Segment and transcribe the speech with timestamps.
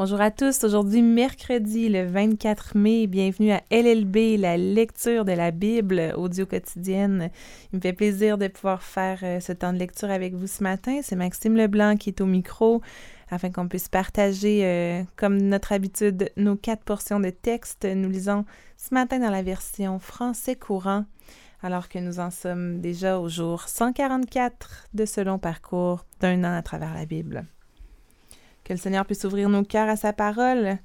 [0.00, 0.64] Bonjour à tous.
[0.64, 3.06] Aujourd'hui, mercredi le 24 mai.
[3.06, 7.28] Bienvenue à LLB, la lecture de la Bible audio quotidienne.
[7.70, 10.62] Il me fait plaisir de pouvoir faire euh, ce temps de lecture avec vous ce
[10.62, 11.00] matin.
[11.02, 12.80] C'est Maxime Leblanc qui est au micro
[13.30, 17.84] afin qu'on puisse partager, euh, comme notre habitude, nos quatre portions de texte.
[17.84, 18.46] Nous lisons
[18.78, 21.04] ce matin dans la version français courant,
[21.62, 26.56] alors que nous en sommes déjà au jour 144 de ce long parcours d'un an
[26.56, 27.44] à travers la Bible.
[28.70, 30.78] Que le Seigneur puisse ouvrir nos cœurs à sa parole.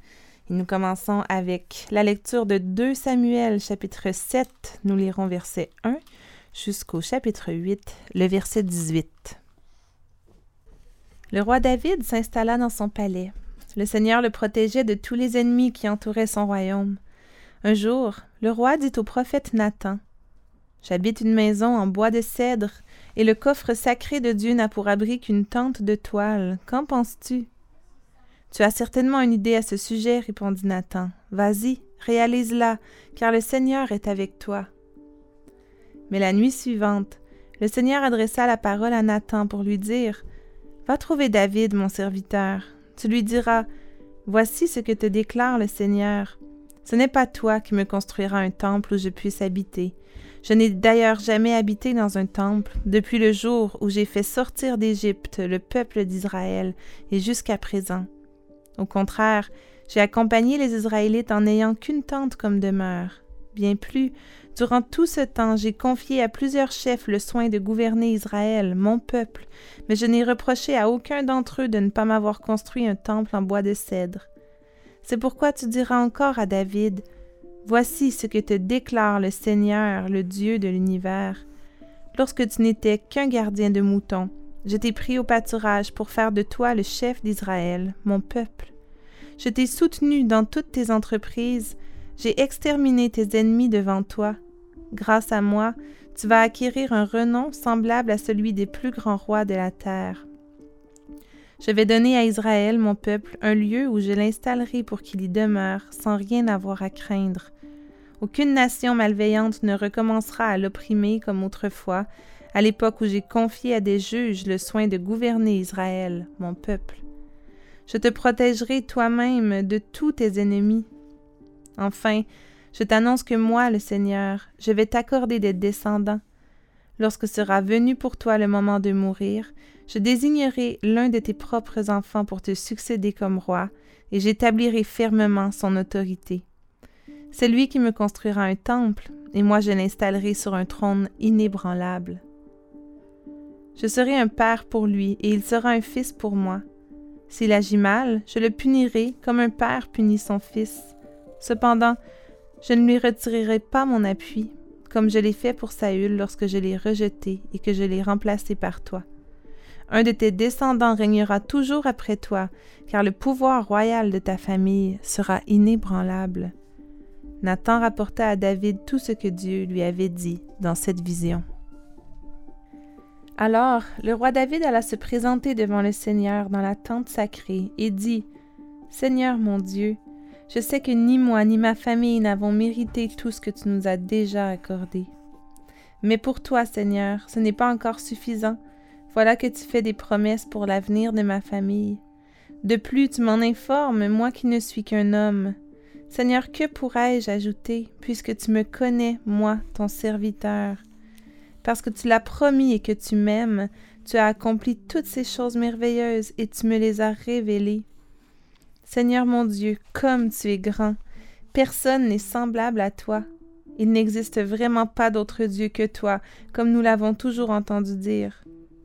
[0.50, 4.80] Nous commençons avec la lecture de 2 Samuel, chapitre 7.
[4.86, 5.98] Nous lirons verset 1
[6.52, 9.40] jusqu'au chapitre 8, le verset 18.
[11.32, 13.32] Le roi David s'installa dans son palais.
[13.78, 16.98] Le Seigneur le protégeait de tous les ennemis qui entouraient son royaume.
[17.64, 20.00] Un jour, le roi dit au prophète Nathan
[20.82, 22.72] J'habite une maison en bois de cèdre,
[23.16, 26.58] et le coffre sacré de Dieu n'a pour abri qu'une tente de toile.
[26.66, 27.46] Qu'en penses-tu?
[28.56, 31.10] Tu as certainement une idée à ce sujet, répondit Nathan.
[31.30, 32.78] Vas-y, réalise-la,
[33.14, 34.66] car le Seigneur est avec toi.
[36.10, 37.20] Mais la nuit suivante,
[37.60, 40.24] le Seigneur adressa la parole à Nathan pour lui dire
[40.88, 42.62] Va trouver David, mon serviteur.
[42.96, 43.66] Tu lui diras
[44.26, 46.40] Voici ce que te déclare le Seigneur.
[46.86, 49.96] Ce n'est pas toi qui me construiras un temple où je puisse habiter.
[50.44, 54.78] Je n'ai d'ailleurs jamais habité dans un temple depuis le jour où j'ai fait sortir
[54.78, 56.74] d'Égypte le peuple d'Israël
[57.12, 58.06] et jusqu'à présent.
[58.78, 59.50] Au contraire,
[59.88, 63.22] j'ai accompagné les Israélites en n'ayant qu'une tente comme demeure.
[63.54, 64.12] Bien plus,
[64.58, 69.00] durant tout ce temps, j'ai confié à plusieurs chefs le soin de gouverner Israël, mon
[69.00, 69.48] peuple,
[69.88, 73.36] mais je n'ai reproché à aucun d'entre eux de ne pas m'avoir construit un temple
[73.36, 74.28] en bois de cèdre.
[75.04, 77.02] C'est pourquoi tu diras encore à David,
[77.68, 81.48] Voici ce que te déclare le Seigneur, le Dieu de l'univers.
[82.16, 84.30] Lorsque tu n'étais qu'un gardien de moutons,
[84.66, 88.74] je t'ai pris au pâturage pour faire de toi le chef d'Israël, mon peuple.
[89.38, 91.76] Je t'ai soutenu dans toutes tes entreprises,
[92.18, 94.36] j'ai exterminé tes ennemis devant toi.
[94.94, 95.76] Grâce à moi,
[96.16, 100.26] tu vas acquérir un renom semblable à celui des plus grands rois de la terre.
[101.66, 105.30] Je vais donner à Israël, mon peuple, un lieu où je l'installerai pour qu'il y
[105.30, 107.52] demeure, sans rien avoir à craindre.
[108.22, 112.06] Aucune nation malveillante ne recommencera à l'opprimer comme autrefois,
[112.56, 117.02] à l'époque où j'ai confié à des juges le soin de gouverner Israël, mon peuple.
[117.86, 120.86] Je te protégerai toi-même de tous tes ennemis.
[121.78, 122.22] Enfin,
[122.72, 126.22] je t'annonce que moi, le Seigneur, je vais t'accorder des descendants.
[126.98, 129.54] Lorsque sera venu pour toi le moment de mourir,
[129.88, 133.70] je désignerai l'un de tes propres enfants pour te succéder comme roi,
[134.14, 136.46] et j'établirai fermement son autorité.
[137.32, 142.22] C'est lui qui me construira un temple, et moi je l'installerai sur un trône inébranlable.
[143.76, 146.62] Je serai un père pour lui, et il sera un fils pour moi.
[147.28, 150.96] S'il agit mal, je le punirai comme un père punit son fils.
[151.40, 151.96] Cependant,
[152.68, 154.52] je ne lui retirerai pas mon appui,
[154.90, 158.56] comme je l'ai fait pour Saül lorsque je l'ai rejeté et que je l'ai remplacé
[158.56, 159.04] par toi.
[159.90, 162.50] Un de tes descendants régnera toujours après toi,
[162.88, 166.54] car le pouvoir royal de ta famille sera inébranlable.
[167.42, 171.44] Nathan rapporta à David tout ce que Dieu lui avait dit dans cette vision.
[173.38, 177.92] Alors le roi David alla se présenter devant le Seigneur dans la tente sacrée et
[177.92, 178.26] dit
[178.90, 179.98] Seigneur mon Dieu,
[180.48, 183.88] je sais que ni moi ni ma famille n'avons mérité tout ce que tu nous
[183.88, 185.06] as déjà accordé.
[186.02, 188.58] Mais pour toi, Seigneur, ce n'est pas encore suffisant.
[189.14, 191.98] Voilà que tu fais des promesses pour l'avenir de ma famille.
[192.64, 195.56] De plus, tu m'en informes, moi qui ne suis qu'un homme.
[196.10, 200.78] Seigneur, que pourrais-je ajouter, puisque tu me connais, moi, ton serviteur?
[201.66, 203.70] Parce que tu l'as promis et que tu m'aimes,
[204.06, 207.84] tu as accompli toutes ces choses merveilleuses et tu me les as révélées.
[208.84, 210.96] Seigneur mon Dieu, comme tu es grand,
[211.54, 213.24] personne n'est semblable à toi.
[213.80, 216.22] Il n'existe vraiment pas d'autre Dieu que toi,
[216.54, 218.44] comme nous l'avons toujours entendu dire.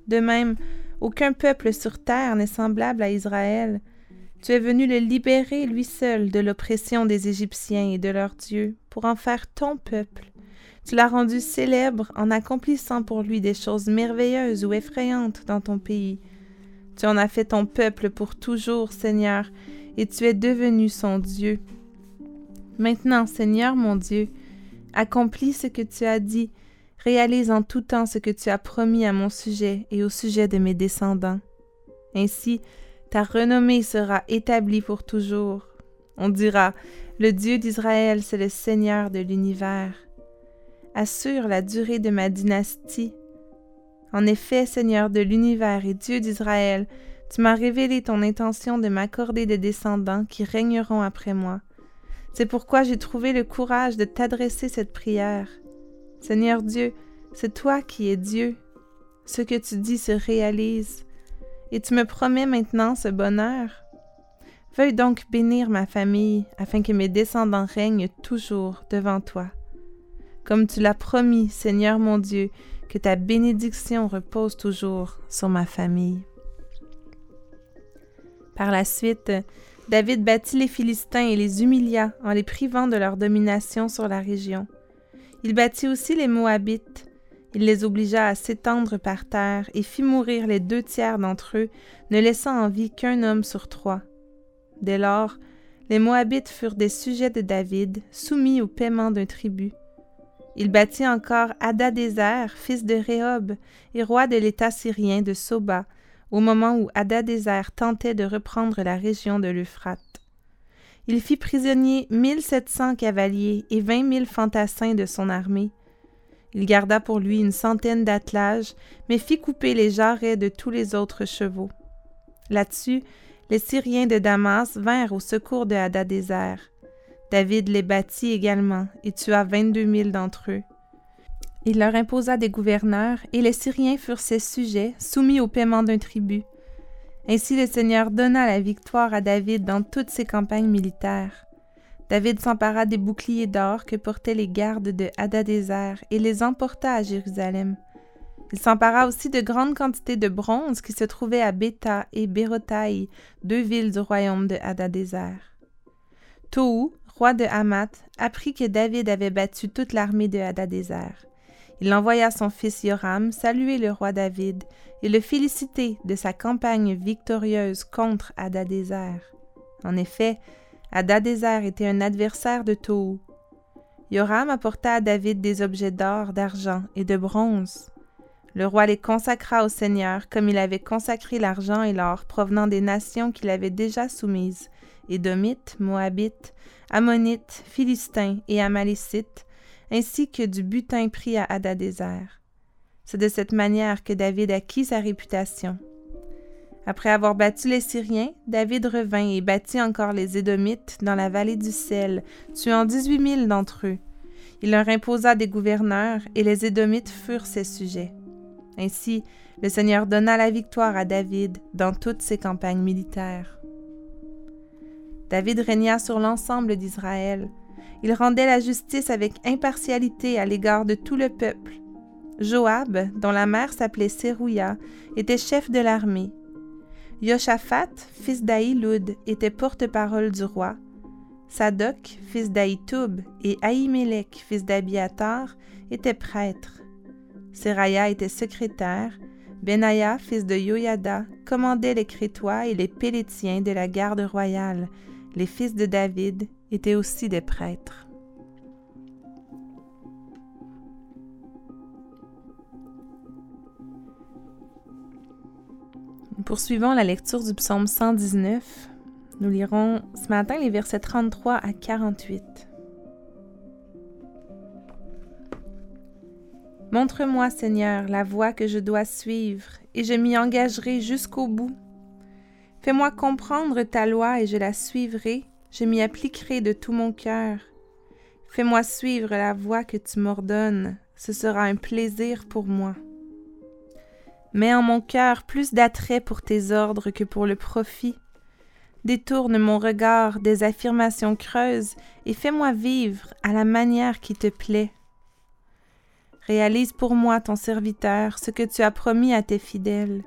[0.09, 0.57] De même,
[1.03, 3.83] aucun peuple sur terre n'est semblable à Israël.
[4.41, 8.75] Tu es venu le libérer lui seul de l'oppression des Égyptiens et de leurs dieux,
[8.89, 10.29] pour en faire ton peuple.
[10.91, 15.78] Tu l'as rendu célèbre en accomplissant pour lui des choses merveilleuses ou effrayantes dans ton
[15.78, 16.19] pays.
[16.97, 19.53] Tu en as fait ton peuple pour toujours, Seigneur,
[19.97, 21.60] et tu es devenu son Dieu.
[22.78, 24.31] Maintenant, Seigneur mon Dieu,
[24.92, 26.51] accomplis ce que tu as dit,
[26.98, 30.48] réalise en tout temps ce que tu as promis à mon sujet et au sujet
[30.48, 31.39] de mes descendants.
[32.16, 32.60] Ainsi,
[33.10, 35.69] ta renommée sera établie pour toujours.
[36.16, 36.75] On dira,
[37.21, 39.95] le Dieu d'Israël, c'est le Seigneur de l'univers
[40.95, 43.15] assure la durée de ma dynastie.
[44.13, 46.87] En effet, Seigneur de l'univers et Dieu d'Israël,
[47.33, 51.60] Tu m'as révélé ton intention de m'accorder des descendants qui régneront après moi.
[52.34, 55.48] C'est pourquoi j'ai trouvé le courage de t'adresser cette prière.
[56.21, 56.92] Seigneur Dieu,
[57.33, 58.57] c'est toi qui es Dieu.
[59.27, 61.07] Ce que tu dis se réalise.
[61.71, 63.71] Et tu me promets maintenant ce bonheur.
[64.77, 69.47] Veuille donc bénir ma famille afin que mes descendants règnent toujours devant toi.
[70.45, 72.51] Comme tu l'as promis, Seigneur mon Dieu,
[72.89, 76.21] que ta bénédiction repose toujours sur ma famille.
[78.57, 79.33] Par la suite,
[79.89, 84.21] David battit les Philistins et les humilia en les privant de leur domination sur la
[84.21, 84.66] région.
[85.42, 87.07] Il battit aussi les Moabites.
[87.54, 91.71] Il les obligea à s'étendre par terre et fit mourir les deux tiers d'entre eux,
[92.10, 94.03] ne laissant en vie qu'un homme sur trois.
[94.81, 95.39] Dès lors,
[95.89, 99.72] les Moabites furent des sujets de David, soumis au paiement d'un tribut.
[100.57, 103.57] Il bâtit encore Adadézer, fils de Rehob,
[103.95, 105.87] et roi de l'état syrien de Soba,
[106.31, 110.01] au moment où Adadézer tentait de reprendre la région de l'Euphrate.
[111.07, 115.71] Il fit prisonnier mille sept cents cavaliers et vingt mille fantassins de son armée.
[116.53, 118.75] Il garda pour lui une centaine d'attelages,
[119.09, 121.71] mais fit couper les jarrets de tous les autres chevaux.
[122.49, 123.03] Là-dessus,
[123.51, 126.59] les Syriens de Damas vinrent au secours de Hadadézer.
[127.30, 130.62] David les battit également et tua vingt-deux mille d'entre eux.
[131.66, 135.98] Il leur imposa des gouverneurs, et les Syriens furent ses sujets, soumis au paiement d'un
[135.98, 136.44] tribut.
[137.28, 141.47] Ainsi le Seigneur donna la victoire à David dans toutes ses campagnes militaires.
[142.09, 147.03] David s'empara des boucliers d'or que portaient les gardes de Hadadézer et les emporta à
[147.03, 147.77] Jérusalem.
[148.53, 153.09] Il s'empara aussi de grandes quantités de bronze qui se trouvaient à Béta et Bérotaï,
[153.44, 155.36] deux villes du royaume de Hadadézer.
[157.21, 161.27] Roi de Hamath, apprit que David avait battu toute l'armée de Hadadézer.
[161.83, 164.65] Il envoya son fils Yoram saluer le roi David
[165.03, 169.21] et le féliciter de sa campagne victorieuse contre Hadadézer.
[169.84, 170.41] En effet,
[170.93, 173.19] Hadadézer était un adversaire de Tohu.
[174.11, 177.91] Yoram apporta à David des objets d'or, d'argent et de bronze.
[178.55, 182.81] Le roi les consacra au Seigneur comme il avait consacré l'argent et l'or provenant des
[182.81, 184.71] nations qu'il avait déjà soumises,
[185.09, 186.53] Édomites, Moabites,
[186.91, 189.47] Ammonites, Philistins et Amalécites,
[189.93, 192.41] ainsi que du butin pris à Hadadézer.
[193.05, 195.79] C'est de cette manière que David acquit sa réputation.
[196.87, 201.57] Après avoir battu les Syriens, David revint et battit encore les Édomites dans la vallée
[201.57, 202.25] du Sel,
[202.55, 203.99] tuant dix-huit mille d'entre eux.
[204.63, 208.13] Il leur imposa des gouverneurs, et les Édomites furent ses sujets.
[208.78, 209.25] Ainsi,
[209.63, 213.61] le Seigneur donna la victoire à David dans toutes ses campagnes militaires.
[215.28, 217.49] David régna sur l'ensemble d'Israël.
[218.03, 221.75] Il rendait la justice avec impartialité à l'égard de tout le peuple.
[222.39, 224.77] Joab, dont la mère s'appelait Sérouia,
[225.16, 226.33] était chef de l'armée.
[227.21, 230.77] Yoshaphat, fils d'Aïloud, était porte-parole du roi.
[231.49, 235.57] Sadoc, fils d'Aïtoub, et Ahimelech, fils d'Abiatar,
[235.91, 236.79] étaient prêtres.
[237.53, 239.19] Seraya était secrétaire.
[239.63, 244.89] Benaya, fils de Yoyada, commandait les Crétois et les Pélétiens de la garde royale.
[245.37, 248.09] Les fils de David étaient aussi des prêtres.
[256.45, 258.88] Poursuivons la lecture du psaume 119.
[259.41, 262.69] Nous lirons ce matin les versets 33 à 48.
[266.92, 271.76] Montre-moi, Seigneur, la voie que je dois suivre, et je m'y engagerai jusqu'au bout.
[272.82, 277.59] Fais-moi comprendre ta loi, et je la suivrai, je m'y appliquerai de tout mon cœur.
[278.49, 282.97] Fais-moi suivre la voie que tu m'ordonnes, ce sera un plaisir pour moi.
[284.52, 288.16] Mets en mon cœur plus d'attrait pour tes ordres que pour le profit.
[289.04, 291.94] Détourne mon regard des affirmations creuses
[292.26, 294.90] et fais-moi vivre à la manière qui te plaît.
[296.50, 300.25] Réalise pour moi, ton serviteur, ce que tu as promis à tes fidèles.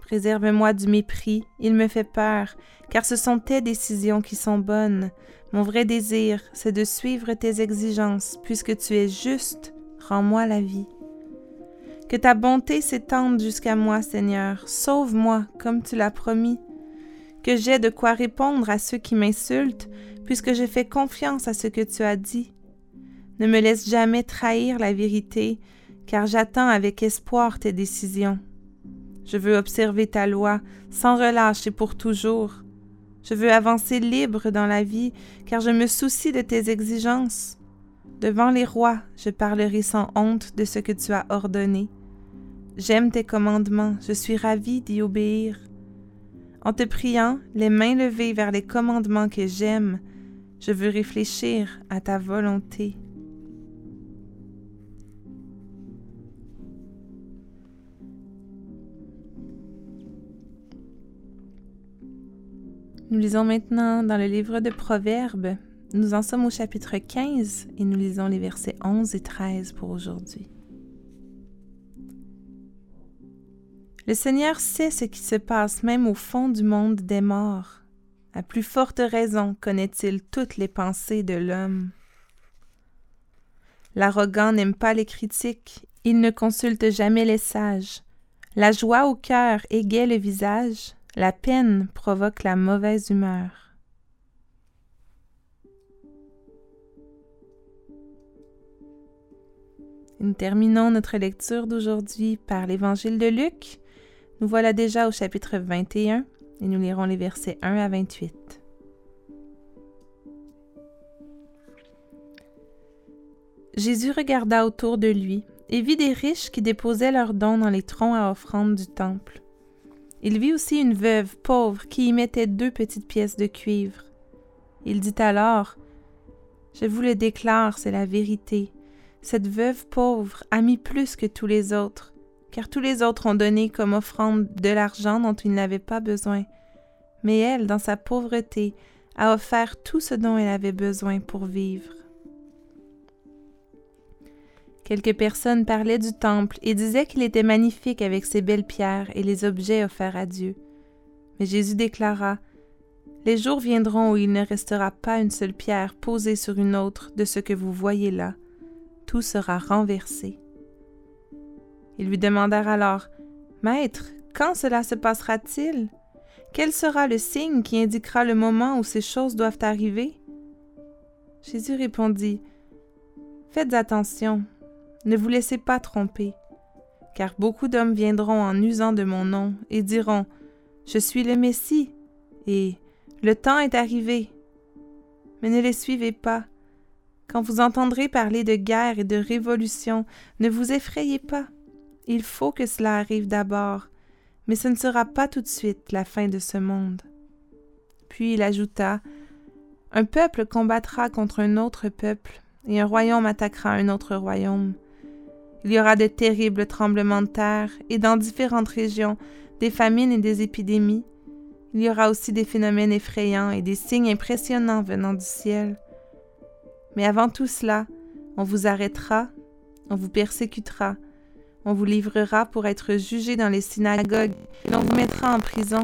[0.00, 2.56] Préserve-moi du mépris, il me fait peur,
[2.90, 5.12] car ce sont tes décisions qui sont bonnes.
[5.52, 9.72] Mon vrai désir, c'est de suivre tes exigences, puisque tu es juste,
[10.08, 10.88] rends-moi la vie.
[12.08, 16.58] Que ta bonté s'étende jusqu'à moi, Seigneur, sauve-moi comme tu l'as promis.
[17.44, 19.88] Que j'ai de quoi répondre à ceux qui m'insultent,
[20.24, 22.52] puisque j'ai fait confiance à ce que tu as dit.
[23.38, 25.58] Ne me laisse jamais trahir la vérité,
[26.06, 28.38] car j'attends avec espoir tes décisions.
[29.24, 32.62] Je veux observer ta loi sans relâche et pour toujours.
[33.22, 35.12] Je veux avancer libre dans la vie,
[35.46, 37.58] car je me soucie de tes exigences.
[38.20, 41.88] Devant les rois, je parlerai sans honte de ce que tu as ordonné.
[42.76, 45.58] J'aime tes commandements, je suis ravi d'y obéir.
[46.62, 49.98] En te priant, les mains levées vers les commandements que j'aime,
[50.60, 52.96] je veux réfléchir à ta volonté.
[63.16, 65.56] Nous lisons maintenant dans le livre de Proverbes.
[65.94, 69.88] Nous en sommes au chapitre 15 et nous lisons les versets 11 et 13 pour
[69.88, 70.50] aujourd'hui.
[74.06, 77.80] Le Seigneur sait ce qui se passe même au fond du monde des morts.
[78.34, 81.92] À plus forte raison connaît-il toutes les pensées de l'homme.
[83.94, 88.02] L'arrogant n'aime pas les critiques, il ne consulte jamais les sages.
[88.56, 93.74] La joie au cœur égaye le visage, la peine provoque la mauvaise humeur.
[100.20, 103.80] Nous terminons notre lecture d'aujourd'hui par l'Évangile de Luc.
[104.40, 106.26] Nous voilà déjà au chapitre 21
[106.60, 108.60] et nous lirons les versets 1 à 28.
[113.74, 117.82] Jésus regarda autour de lui et vit des riches qui déposaient leurs dons dans les
[117.82, 119.42] troncs à offrande du temple.
[120.28, 124.02] Il vit aussi une veuve pauvre qui y mettait deux petites pièces de cuivre.
[124.84, 125.76] Il dit alors
[126.74, 128.72] Je vous le déclare, c'est la vérité.
[129.22, 132.12] Cette veuve pauvre a mis plus que tous les autres,
[132.50, 136.42] car tous les autres ont donné comme offrande de l'argent dont ils n'avaient pas besoin.
[137.22, 138.74] Mais elle, dans sa pauvreté,
[139.14, 141.92] a offert tout ce dont elle avait besoin pour vivre.
[144.86, 149.24] Quelques personnes parlaient du temple et disaient qu'il était magnifique avec ses belles pierres et
[149.24, 150.54] les objets offerts à Dieu.
[151.40, 152.38] Mais Jésus déclara
[153.24, 157.10] Les jours viendront où il ne restera pas une seule pierre posée sur une autre
[157.16, 158.36] de ce que vous voyez là.
[159.06, 160.38] Tout sera renversé.
[161.98, 163.08] Ils lui demandèrent alors
[163.62, 165.88] Maître, quand cela se passera-t-il?
[166.52, 170.14] Quel sera le signe qui indiquera le moment où ces choses doivent arriver
[171.42, 172.40] Jésus répondit
[173.50, 174.44] Faites attention,
[175.06, 176.34] ne vous laissez pas tromper,
[177.14, 180.26] car beaucoup d'hommes viendront en usant de mon nom et diront
[180.86, 181.92] Je suis le Messie
[182.48, 182.74] et
[183.22, 184.30] Le temps est arrivé.
[185.40, 186.44] Mais ne les suivez pas.
[187.28, 190.04] Quand vous entendrez parler de guerre et de révolution,
[190.40, 191.46] ne vous effrayez pas.
[192.08, 193.88] Il faut que cela arrive d'abord,
[194.46, 197.02] mais ce ne sera pas tout de suite la fin de ce monde.
[198.08, 199.00] Puis il ajouta
[199.92, 204.74] Un peuple combattra contre un autre peuple, et un royaume attaquera un autre royaume.
[205.66, 209.16] Il y aura de terribles tremblements de terre et dans différentes régions
[209.58, 211.04] des famines et des épidémies.
[211.74, 215.76] Il y aura aussi des phénomènes effrayants et des signes impressionnants venant du ciel.
[216.94, 217.88] Mais avant tout cela,
[218.36, 219.28] on vous arrêtera,
[219.90, 220.94] on vous persécutera,
[221.64, 225.82] on vous livrera pour être jugé dans les synagogues et on vous mettra en prison.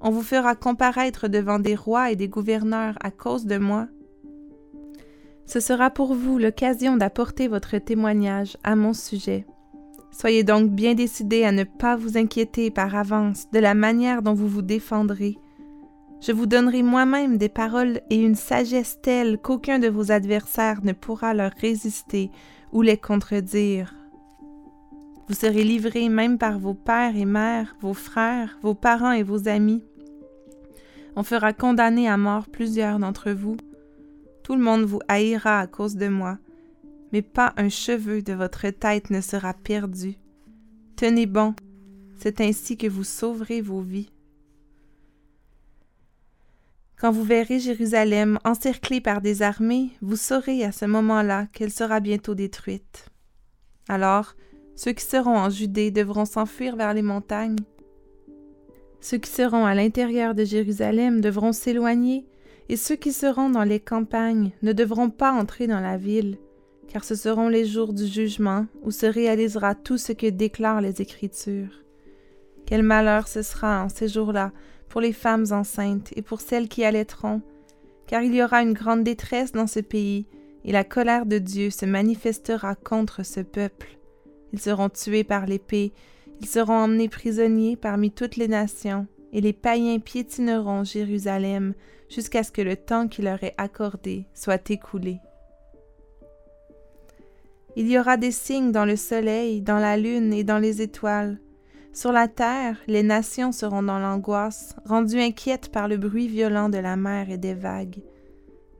[0.00, 3.86] On vous fera comparaître devant des rois et des gouverneurs à cause de moi.
[5.52, 9.44] Ce sera pour vous l'occasion d'apporter votre témoignage à mon sujet.
[10.10, 14.32] Soyez donc bien décidés à ne pas vous inquiéter par avance de la manière dont
[14.32, 15.36] vous vous défendrez.
[16.22, 20.94] Je vous donnerai moi-même des paroles et une sagesse telle qu'aucun de vos adversaires ne
[20.94, 22.30] pourra leur résister
[22.72, 23.94] ou les contredire.
[25.28, 29.48] Vous serez livrés même par vos pères et mères, vos frères, vos parents et vos
[29.48, 29.84] amis.
[31.14, 33.58] On fera condamner à mort plusieurs d'entre vous.
[34.42, 36.38] Tout le monde vous haïra à cause de moi,
[37.12, 40.16] mais pas un cheveu de votre tête ne sera perdu.
[40.96, 41.54] Tenez bon,
[42.18, 44.10] c'est ainsi que vous sauverez vos vies.
[46.96, 51.98] Quand vous verrez Jérusalem encerclée par des armées, vous saurez à ce moment-là qu'elle sera
[51.98, 53.06] bientôt détruite.
[53.88, 54.34] Alors,
[54.76, 57.58] ceux qui seront en Judée devront s'enfuir vers les montagnes.
[59.00, 62.24] Ceux qui seront à l'intérieur de Jérusalem devront s'éloigner
[62.68, 66.38] et ceux qui seront dans les campagnes ne devront pas entrer dans la ville,
[66.88, 71.00] car ce seront les jours du jugement où se réalisera tout ce que déclarent les
[71.00, 71.82] Écritures.
[72.66, 74.52] Quel malheur ce sera en ces jours-là
[74.88, 77.40] pour les femmes enceintes et pour celles qui allaiteront,
[78.06, 80.26] car il y aura une grande détresse dans ce pays,
[80.64, 83.98] et la colère de Dieu se manifestera contre ce peuple.
[84.52, 85.92] Ils seront tués par l'épée,
[86.40, 91.74] ils seront emmenés prisonniers parmi toutes les nations, et les païens piétineront Jérusalem
[92.08, 95.18] jusqu'à ce que le temps qui leur est accordé soit écoulé.
[97.74, 101.40] Il y aura des signes dans le soleil, dans la lune et dans les étoiles.
[101.94, 106.78] Sur la terre, les nations seront dans l'angoisse, rendues inquiètes par le bruit violent de
[106.78, 108.02] la mer et des vagues.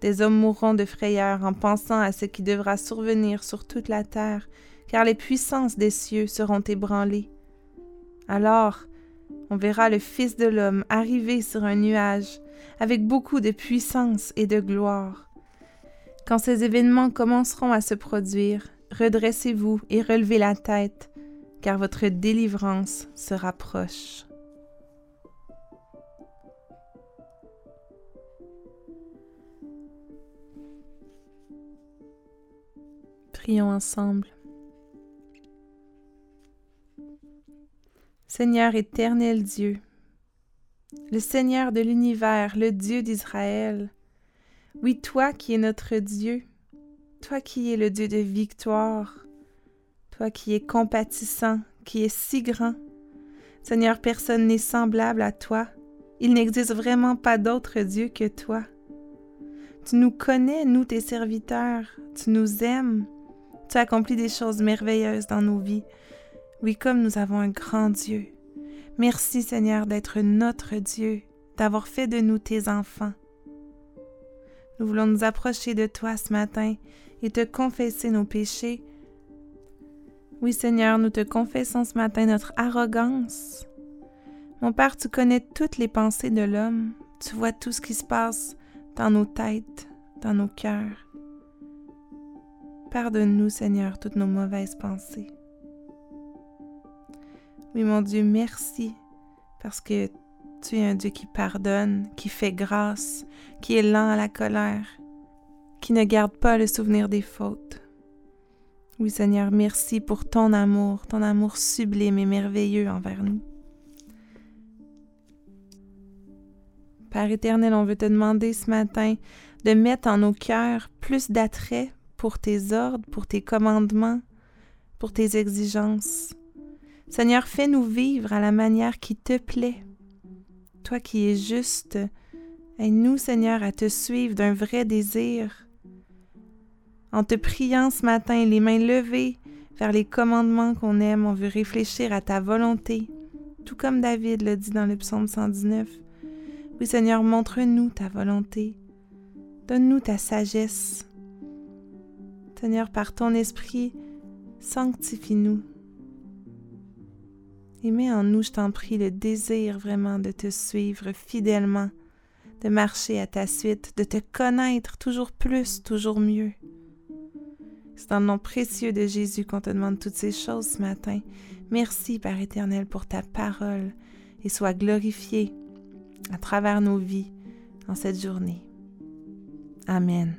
[0.03, 4.05] Des hommes mourront de frayeur en pensant à ce qui devra survenir sur toute la
[4.05, 4.49] terre,
[4.89, 7.31] car les puissances des cieux seront ébranlées.
[8.29, 8.87] Alors,
[9.53, 12.41] on verra le Fils de l'homme arriver sur un nuage
[12.81, 15.29] avec beaucoup de puissance et de gloire.
[16.27, 21.11] Quand ces événements commenceront à se produire, redressez-vous et relevez la tête,
[21.61, 24.25] car votre délivrance se rapproche.
[33.35, 34.29] Prions ensemble.
[38.35, 39.77] Seigneur éternel Dieu,
[41.11, 43.91] le Seigneur de l'univers, le Dieu d'Israël,
[44.83, 46.43] oui, toi qui es notre Dieu,
[47.21, 49.27] toi qui es le Dieu de victoire,
[50.17, 52.73] toi qui es compatissant, qui es si grand.
[53.63, 55.69] Seigneur, personne n'est semblable à toi.
[56.19, 58.63] Il n'existe vraiment pas d'autre Dieu que toi.
[59.85, 61.85] Tu nous connais, nous tes serviteurs,
[62.15, 63.05] tu nous aimes,
[63.69, 65.85] tu accomplis des choses merveilleuses dans nos vies.
[66.63, 68.27] Oui, comme nous avons un grand Dieu.
[68.97, 71.23] Merci Seigneur d'être notre Dieu,
[71.57, 73.13] d'avoir fait de nous tes enfants.
[74.79, 76.77] Nous voulons nous approcher de toi ce matin
[77.21, 78.81] et te confesser nos péchés.
[80.41, 83.67] Oui Seigneur, nous te confessons ce matin notre arrogance.
[84.61, 88.05] Mon Père, tu connais toutes les pensées de l'homme, tu vois tout ce qui se
[88.05, 88.57] passe
[88.95, 89.89] dans nos têtes,
[90.21, 91.09] dans nos cœurs.
[92.93, 95.27] Pardonne-nous Seigneur toutes nos mauvaises pensées.
[97.75, 98.95] Oui mon Dieu, merci
[99.63, 100.11] parce que
[100.61, 103.25] tu es un Dieu qui pardonne, qui fait grâce,
[103.63, 104.87] qui est lent à la colère,
[105.81, 107.81] qui ne garde pas le souvenir des fautes.
[108.99, 113.41] Oui Seigneur, merci pour ton amour, ton amour sublime et merveilleux envers nous.
[117.09, 119.15] Père éternel, on veut te demander ce matin
[119.65, 124.21] de mettre en nos cœurs plus d'attrait pour tes ordres, pour tes commandements,
[124.99, 126.35] pour tes exigences.
[127.13, 129.85] Seigneur, fais-nous vivre à la manière qui te plaît
[130.83, 131.99] toi qui es juste,
[132.79, 135.69] aide-nous, Seigneur, à te suivre d'un vrai désir.
[137.13, 139.37] En te priant ce matin, les mains levées
[139.79, 143.11] vers les commandements qu'on aime, on veut réfléchir à ta volonté,
[143.67, 145.87] tout comme David le dit dans le psaume 119.
[146.81, 148.75] Oui, Seigneur, montre-nous ta volonté.
[149.69, 151.07] Donne-nous ta sagesse.
[152.59, 153.93] Seigneur, par ton esprit,
[154.61, 155.61] sanctifie-nous.
[157.85, 161.91] Et en nous, je t'en prie, le désir vraiment de te suivre fidèlement,
[162.63, 166.53] de marcher à ta suite, de te connaître toujours plus, toujours mieux.
[167.97, 171.21] C'est dans le nom précieux de Jésus qu'on te demande toutes ces choses ce matin.
[171.71, 173.93] Merci, Père éternel, pour ta parole
[174.45, 175.53] et sois glorifié
[176.33, 177.33] à travers nos vies
[177.89, 178.63] en cette journée.
[179.87, 180.37] Amen.